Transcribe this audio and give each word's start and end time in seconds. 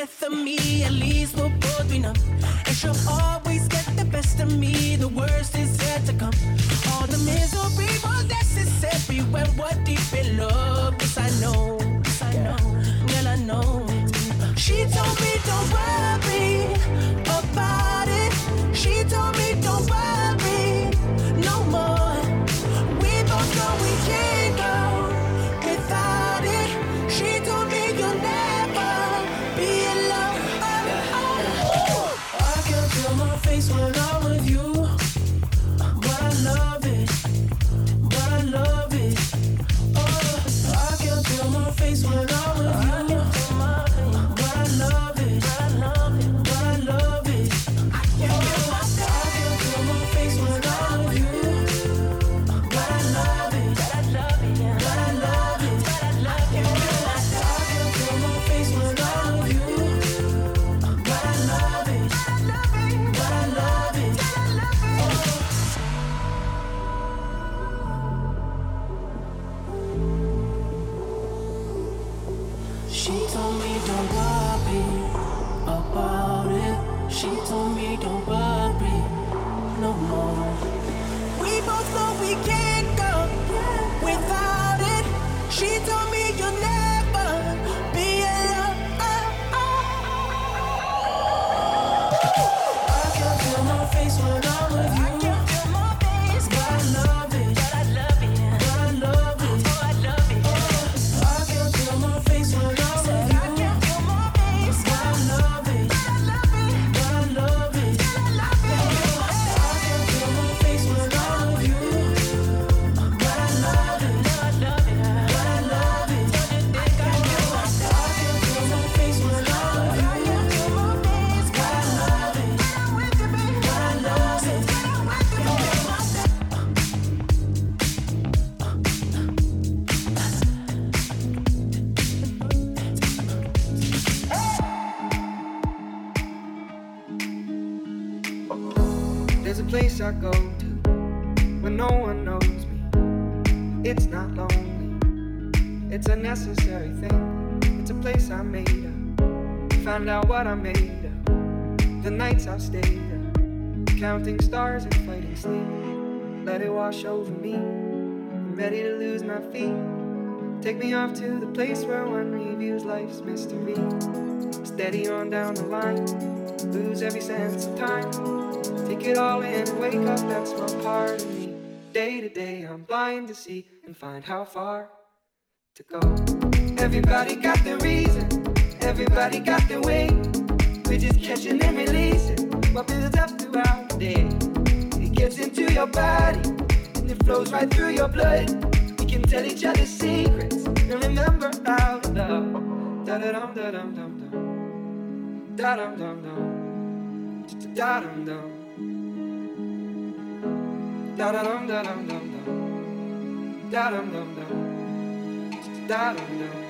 death 0.00 0.22
of 0.22 0.32
me. 0.32 0.82
At 0.82 0.92
least 0.92 1.36
we'll 1.36 1.50
both 1.60 1.92
numb. 1.92 2.16
And 2.66 2.74
she'll 2.74 2.96
always 3.08 3.68
get 3.68 3.84
the 3.98 4.06
best 4.06 4.40
of 4.40 4.48
me. 4.56 4.96
The 4.96 5.08
worst 5.08 5.54
is 5.54 5.70
yet 5.82 6.06
to 6.06 6.14
come. 6.14 6.36
All 6.90 7.06
the 7.06 7.18
misery 7.18 8.09
and 154.94 155.38
sleep. 155.38 156.44
Let 156.44 156.62
it 156.62 156.72
wash 156.72 157.04
over 157.04 157.30
me. 157.30 157.54
I'm 157.54 158.54
ready 158.54 158.82
to 158.82 158.96
lose 158.96 159.22
my 159.22 159.40
feet. 159.40 159.74
Take 160.62 160.78
me 160.78 160.92
off 160.92 161.14
to 161.14 161.38
the 161.38 161.46
place 161.46 161.84
where 161.84 162.06
one 162.06 162.32
reviews 162.32 162.84
life's 162.84 163.20
mystery. 163.20 163.76
Steady 164.64 165.08
on 165.08 165.30
down 165.30 165.54
the 165.54 165.64
line, 165.64 166.04
lose 166.72 167.02
every 167.02 167.20
sense 167.20 167.66
of 167.66 167.78
time. 167.78 168.10
Take 168.86 169.04
it 169.04 169.16
all 169.16 169.42
in 169.42 169.68
and 169.68 169.80
wake 169.80 169.94
up, 169.94 170.18
that's 170.28 170.52
my 170.52 170.82
part 170.82 171.22
of 171.22 171.34
me. 171.38 171.54
Day 171.92 172.20
to 172.20 172.28
day, 172.28 172.62
I'm 172.62 172.82
blind 172.82 173.28
to 173.28 173.34
see 173.34 173.66
and 173.86 173.96
find 173.96 174.24
how 174.24 174.44
far 174.44 174.90
to 175.74 175.82
go. 175.84 176.00
Everybody 176.78 177.36
got 177.36 177.62
their 177.64 177.78
reason, 177.78 178.26
everybody 178.80 179.38
got 179.38 179.66
their 179.68 179.80
way. 179.80 180.10
We're 180.86 180.98
just 180.98 181.20
catching 181.20 181.62
and 181.62 181.76
releasing 181.76 182.50
what 182.74 182.86
builds 182.86 183.16
up 183.16 183.30
throughout 183.40 183.88
the 183.90 183.96
day. 183.98 184.49
Gets 185.20 185.36
into 185.38 185.70
your 185.70 185.86
body 185.86 186.48
and 186.96 187.10
it 187.10 187.22
flows 187.24 187.52
right 187.52 187.70
through 187.70 187.90
your 187.90 188.08
blood. 188.08 188.48
We 188.98 189.04
can 189.04 189.22
tell 189.22 189.44
each 189.44 189.66
other 189.66 189.84
secrets 189.84 190.64
and 190.64 191.04
remember 191.04 191.50
how 191.66 192.00
love. 192.14 193.04
Da 193.04 193.18
da 193.18 193.32
dum 193.32 193.52
da 193.54 193.70
dum 193.70 193.94
dum 193.94 194.12
dum. 194.18 195.56
Da 195.56 195.76
dum 195.76 195.98
dum 195.98 196.22
dum. 196.22 196.40
Da 197.74 198.00
dum 198.00 198.24
dum. 198.24 198.50
Da 201.18 201.32
dum 201.32 201.66
dum 201.66 201.84
dum 201.84 202.06
dum. 202.08 203.70
Da 203.70 203.90
dum 203.90 204.10
dum 204.14 204.34
dum. 204.36 205.86
Da 205.86 206.14
dum 206.14 206.38
dum. 206.38 206.69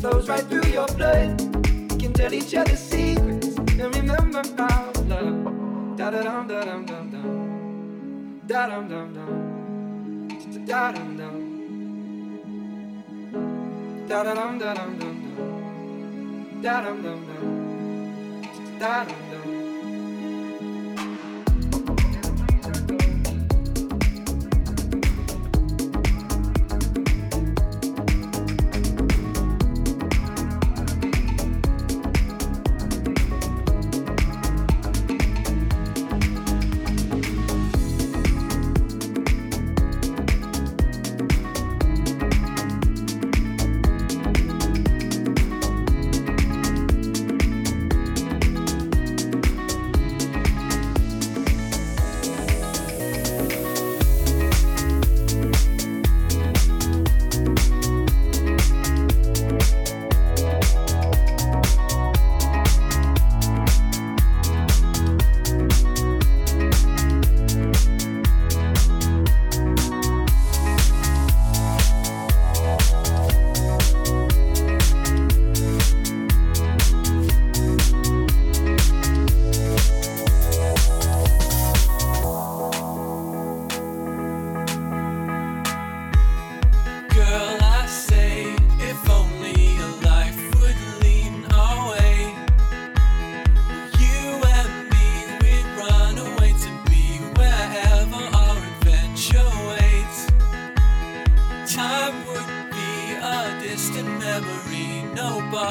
flows 0.00 0.28
right 0.28 0.44
through 0.48 0.68
your 0.70 0.86
blood. 0.96 1.40
We 1.92 1.98
can 1.98 2.12
tell 2.14 2.32
each 2.32 2.54
other 2.54 2.76
secrets 2.76 3.48
and 3.56 3.94
remember 3.94 4.42
our 4.58 4.92
love. 5.10 5.96
Da 5.96 6.10
da 6.10 6.22
dum 6.22 6.48
da 6.48 6.64
dum 6.64 6.86
dum 6.86 7.10
dum. 7.10 7.26
Da 8.46 8.66
dum 8.66 8.88
dum 8.88 9.12
dum. 9.12 9.30
Da 10.66 10.92
dum 10.92 11.16
dum. 11.18 11.36
Da 14.08 14.22
dum 14.24 14.58
da 14.58 14.74
dum 14.74 14.98
dum 14.98 15.16
dum. 15.36 16.62
Da 16.62 16.80
dum 16.84 17.02
dum 17.02 17.20
dum. 17.28 17.44
Da 18.78 19.04
dum 19.04 19.29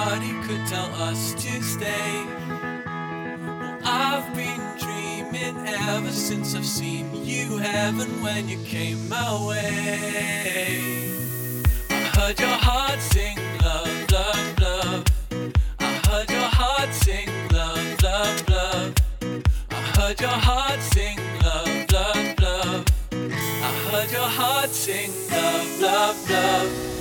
nobody 0.09 0.33
could 0.47 0.65
tell 0.67 0.91
us 0.95 1.33
to 1.35 1.61
stay. 1.61 2.25
Well, 2.47 3.79
I've 3.83 4.33
been 4.33 4.61
dreaming 4.79 5.67
ever 5.67 6.11
since 6.11 6.55
I've 6.55 6.65
seen 6.65 7.13
you 7.23 7.57
heaven 7.57 8.07
when 8.23 8.49
you 8.49 8.57
came 8.63 9.07
my 9.07 9.47
way. 9.47 11.11
I 11.91 11.93
heard 12.17 12.39
your 12.39 12.49
heart 12.49 12.99
sing 12.99 13.37
love, 13.63 14.11
love, 14.11 14.59
love. 14.59 15.05
I 15.79 16.01
heard 16.07 16.29
your 16.29 16.49
heart 16.59 16.93
sing 16.93 17.29
love, 17.51 18.03
love, 18.03 18.49
love. 18.49 18.93
I 19.69 19.81
heard 19.97 20.19
your 20.19 20.29
heart 20.29 20.81
sing 20.81 21.19
love, 21.43 21.91
love, 21.91 22.39
love. 22.41 22.85
I 23.11 23.71
heard 23.91 24.11
your 24.11 24.29
heart 24.39 24.69
sing 24.69 25.11
love, 25.29 25.81
love, 25.81 26.29
love. 26.29 26.98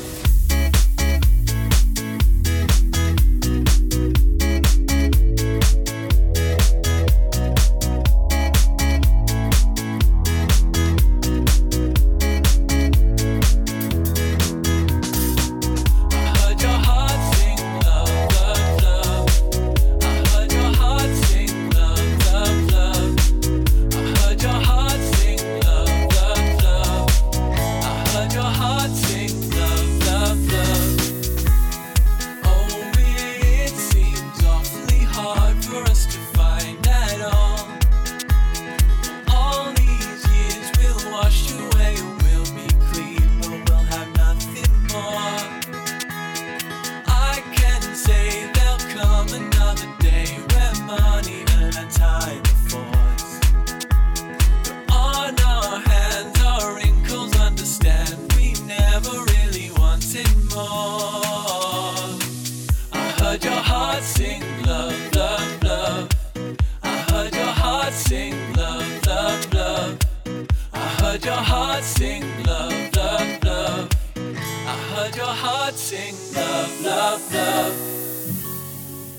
Sing 72.19 72.45
love, 72.45 72.97
love, 72.97 73.45
love. 73.45 73.89
I 74.17 74.77
heard 74.91 75.17
your 75.17 75.27
heart 75.27 75.75
sing 75.75 76.15
love, 76.35 76.85
love, 76.85 77.35
love. 77.35 77.75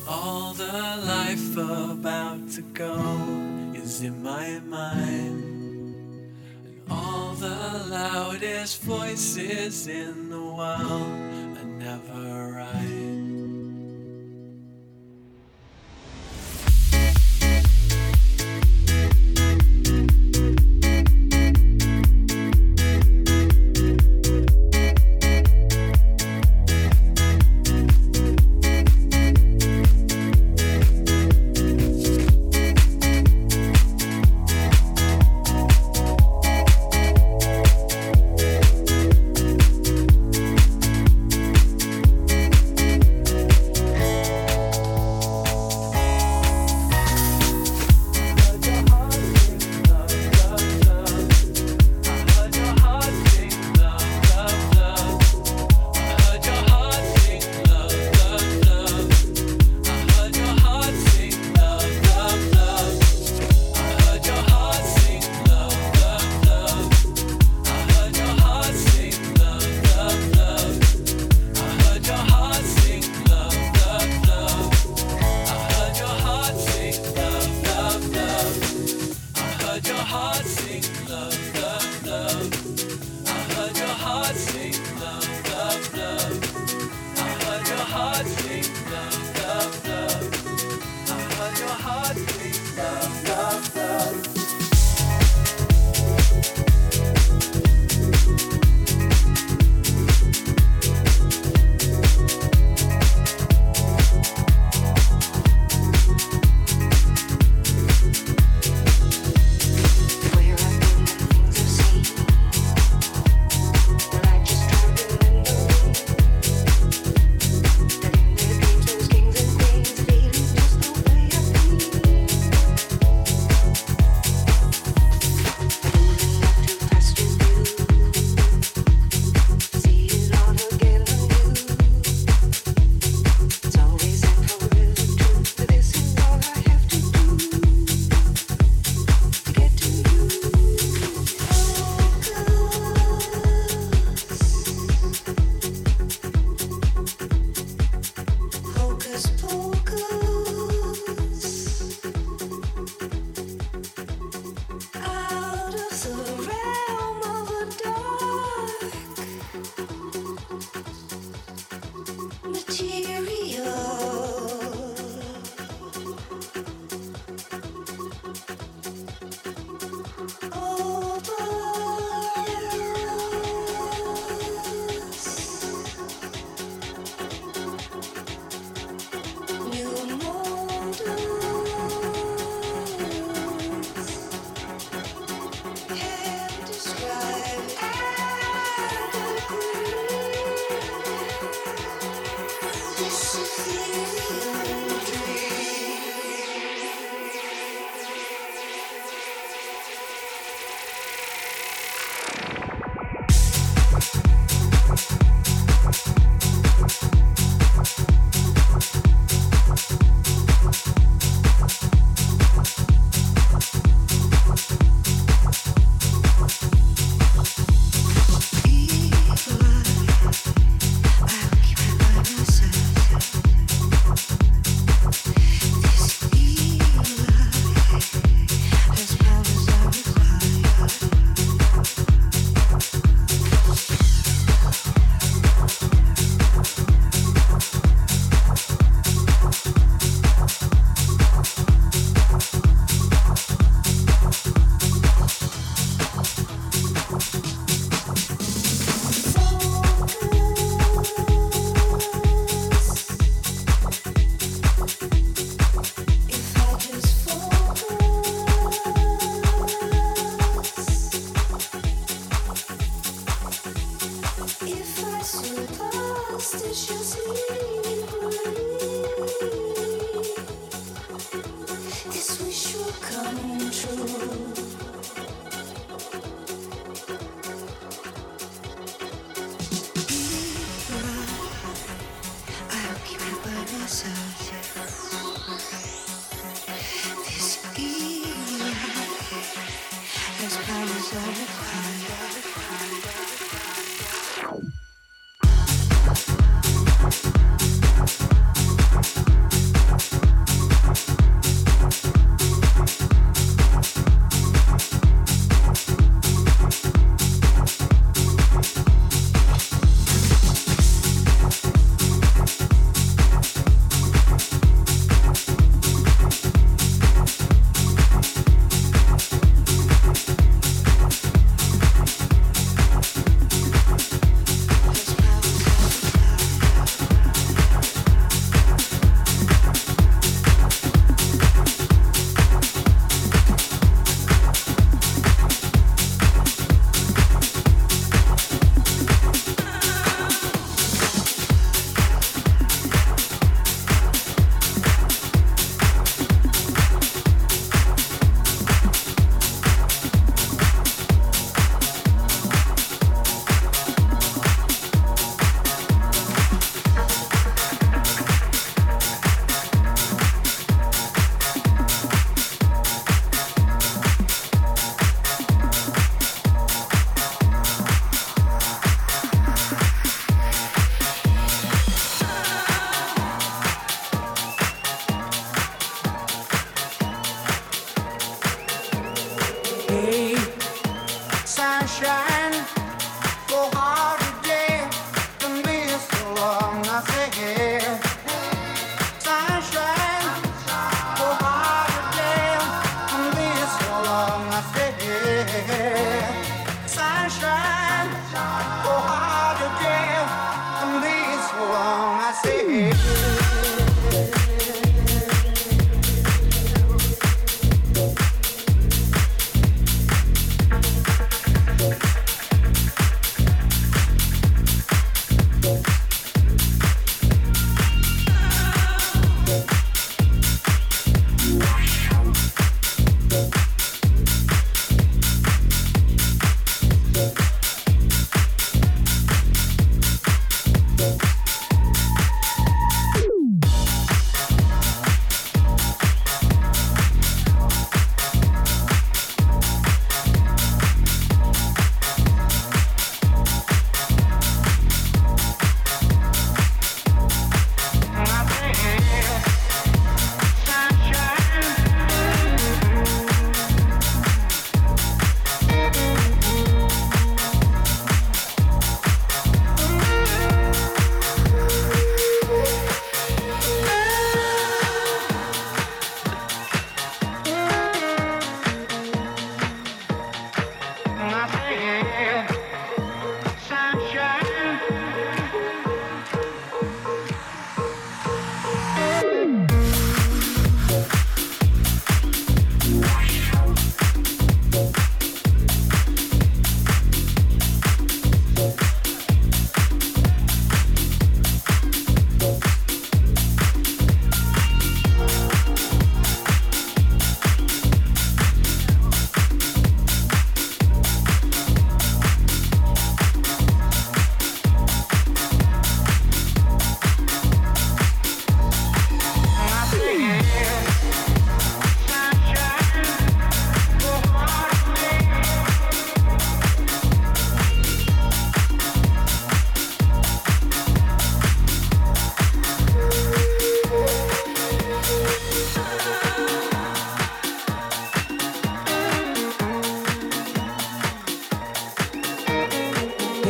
All 0.07 0.53
the 0.53 0.71
life 1.05 1.57
about 1.57 2.49
to 2.51 2.61
go 2.61 2.95
is 3.73 4.01
in 4.01 4.23
my 4.23 4.59
mind. 4.59 5.43
And 6.65 6.81
all 6.89 7.33
the 7.33 7.85
loudest 7.89 8.81
voices 8.81 9.87
in 9.87 10.29
the 10.29 10.41
world 10.41 11.57
are 11.57 11.71
never 11.79 12.53
right. 12.53 13.18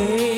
Ei. 0.00 0.29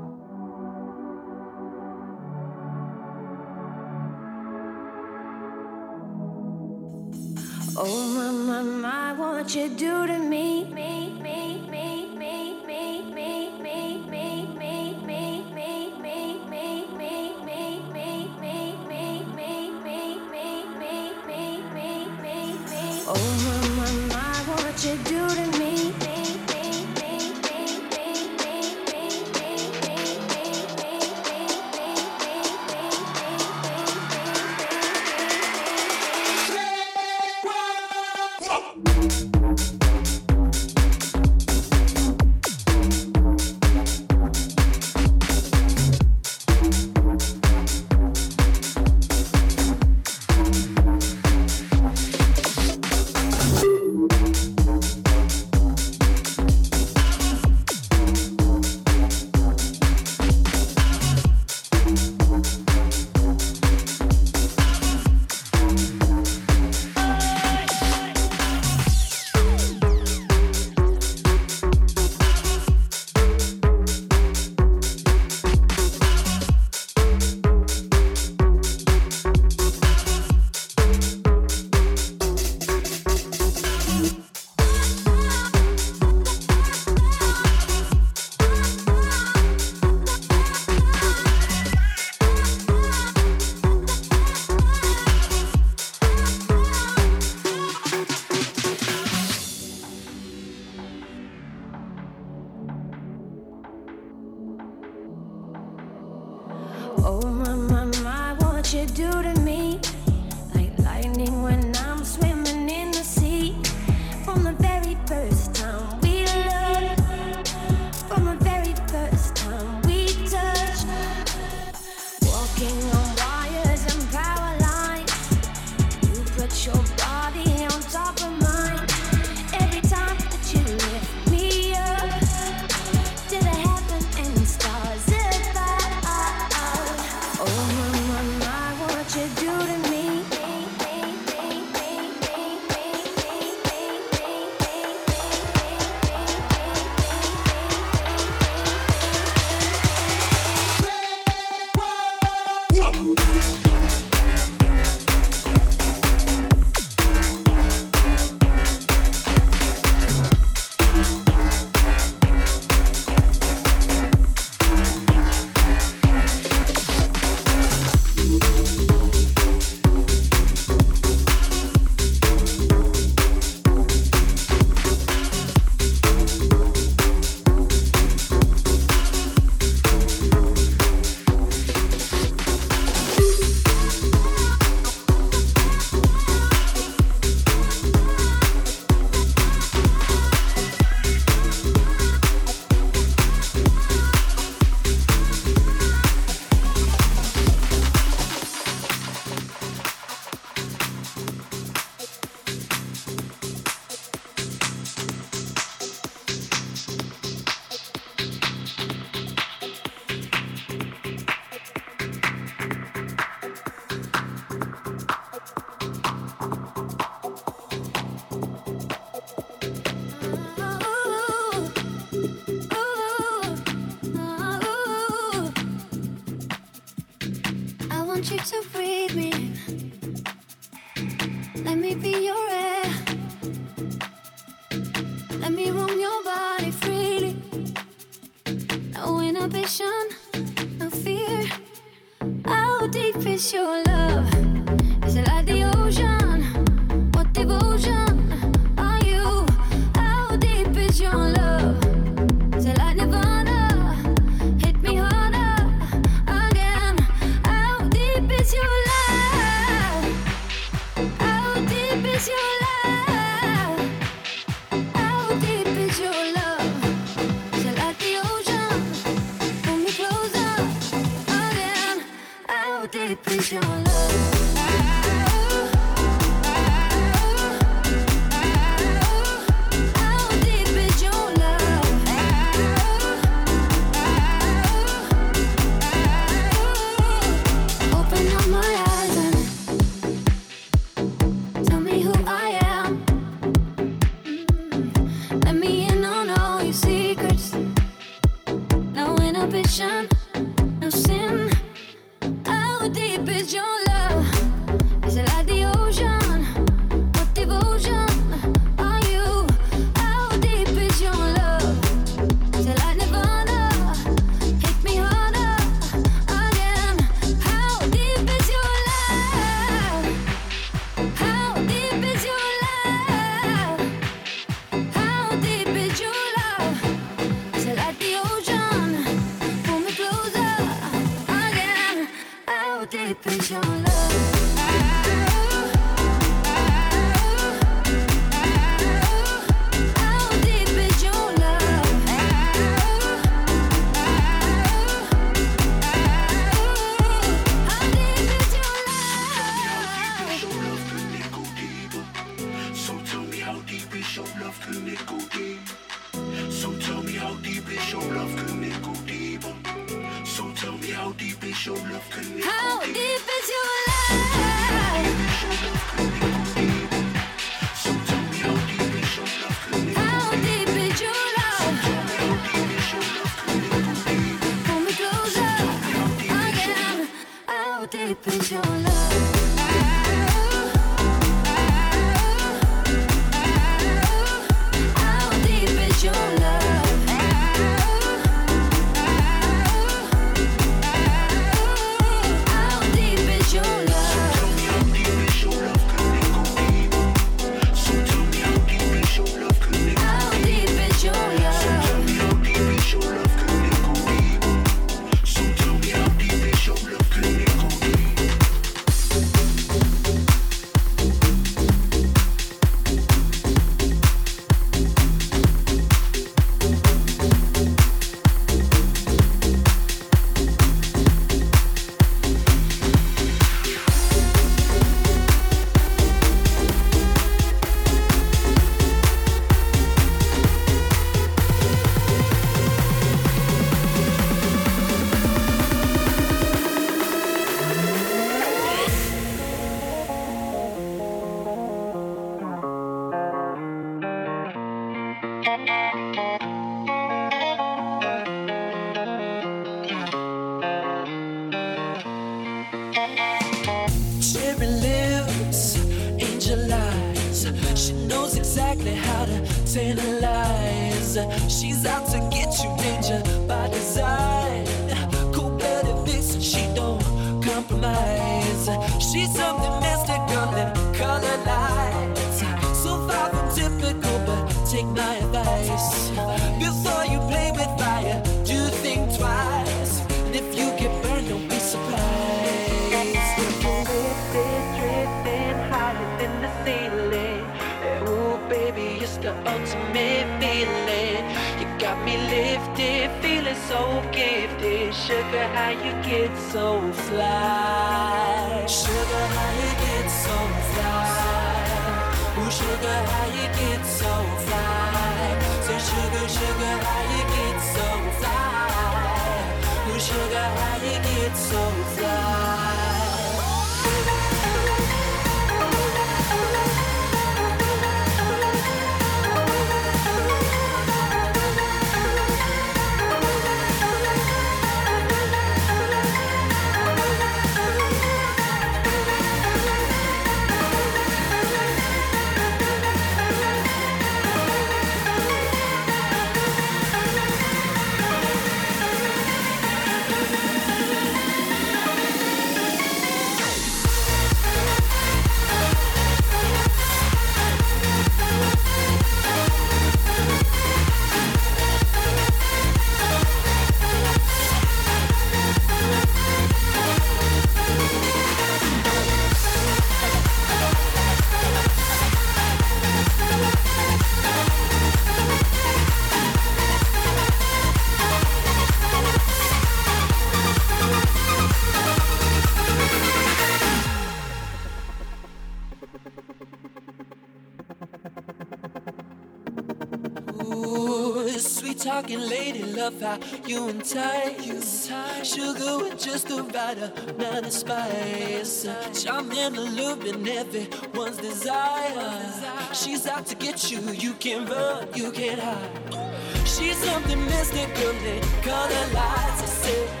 You 583.51 583.67
entice. 583.67 584.89
Sugar 585.23 585.79
with 585.79 585.99
just 585.99 586.29
the 586.29 586.41
right 586.43 586.77
amount 587.09 587.45
of 587.45 587.51
spice. 587.51 588.65
Charm 589.03 589.29
in 589.31 589.53
the 589.55 589.61
loop 589.61 590.03
and 590.05 590.25
everyone's 590.27 591.17
desire. 591.17 592.73
She's 592.73 593.05
out 593.07 593.25
to 593.25 593.35
get 593.35 593.69
you, 593.69 593.81
you 593.91 594.13
can't 594.13 594.49
run, 594.49 594.87
you 594.95 595.11
can't 595.11 595.39
hide. 595.39 596.47
She's 596.47 596.77
something 596.77 597.19
mystical, 597.25 597.93
they 598.03 598.21
color 598.41 598.85
lights. 598.93 599.41
I 599.41 599.49
said, 599.63 600.00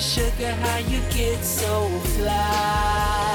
Sugar, 0.00 0.52
how 0.52 0.78
you 0.78 1.00
get 1.10 1.42
so 1.44 1.88
fly? 2.14 3.27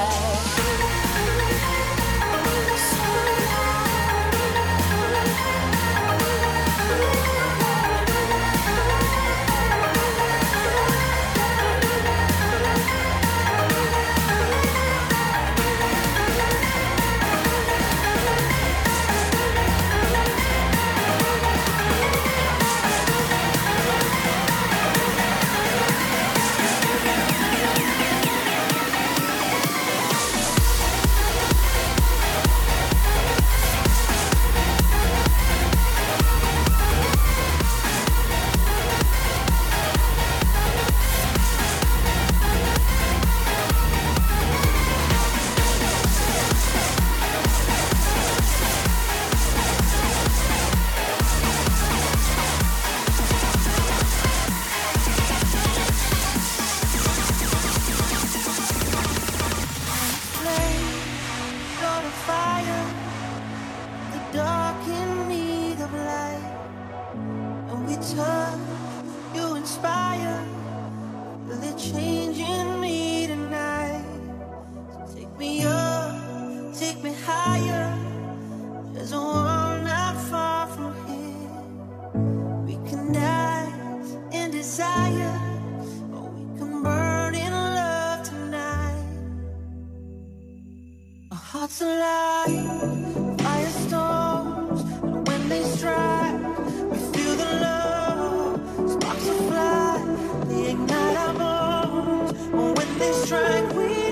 this 103.03 103.27
track 103.27 103.73
we 103.73 104.02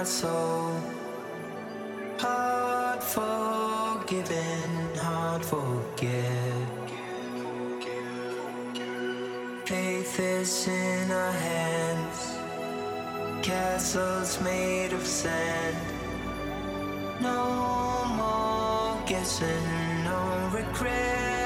my 0.00 0.04
soul. 0.04 0.72
Hard 2.18 3.02
forgiven, 3.02 4.70
hard 4.96 5.44
forget. 5.44 6.68
Faith 9.66 10.18
is 10.18 10.68
in 10.68 11.10
our 11.10 11.32
hands, 11.32 12.18
castles 13.42 14.40
made 14.40 14.92
of 14.94 15.06
sand. 15.06 15.76
No 17.20 17.42
more 18.20 18.96
guessing, 19.06 19.66
no 20.04 20.50
regret. 20.50 21.39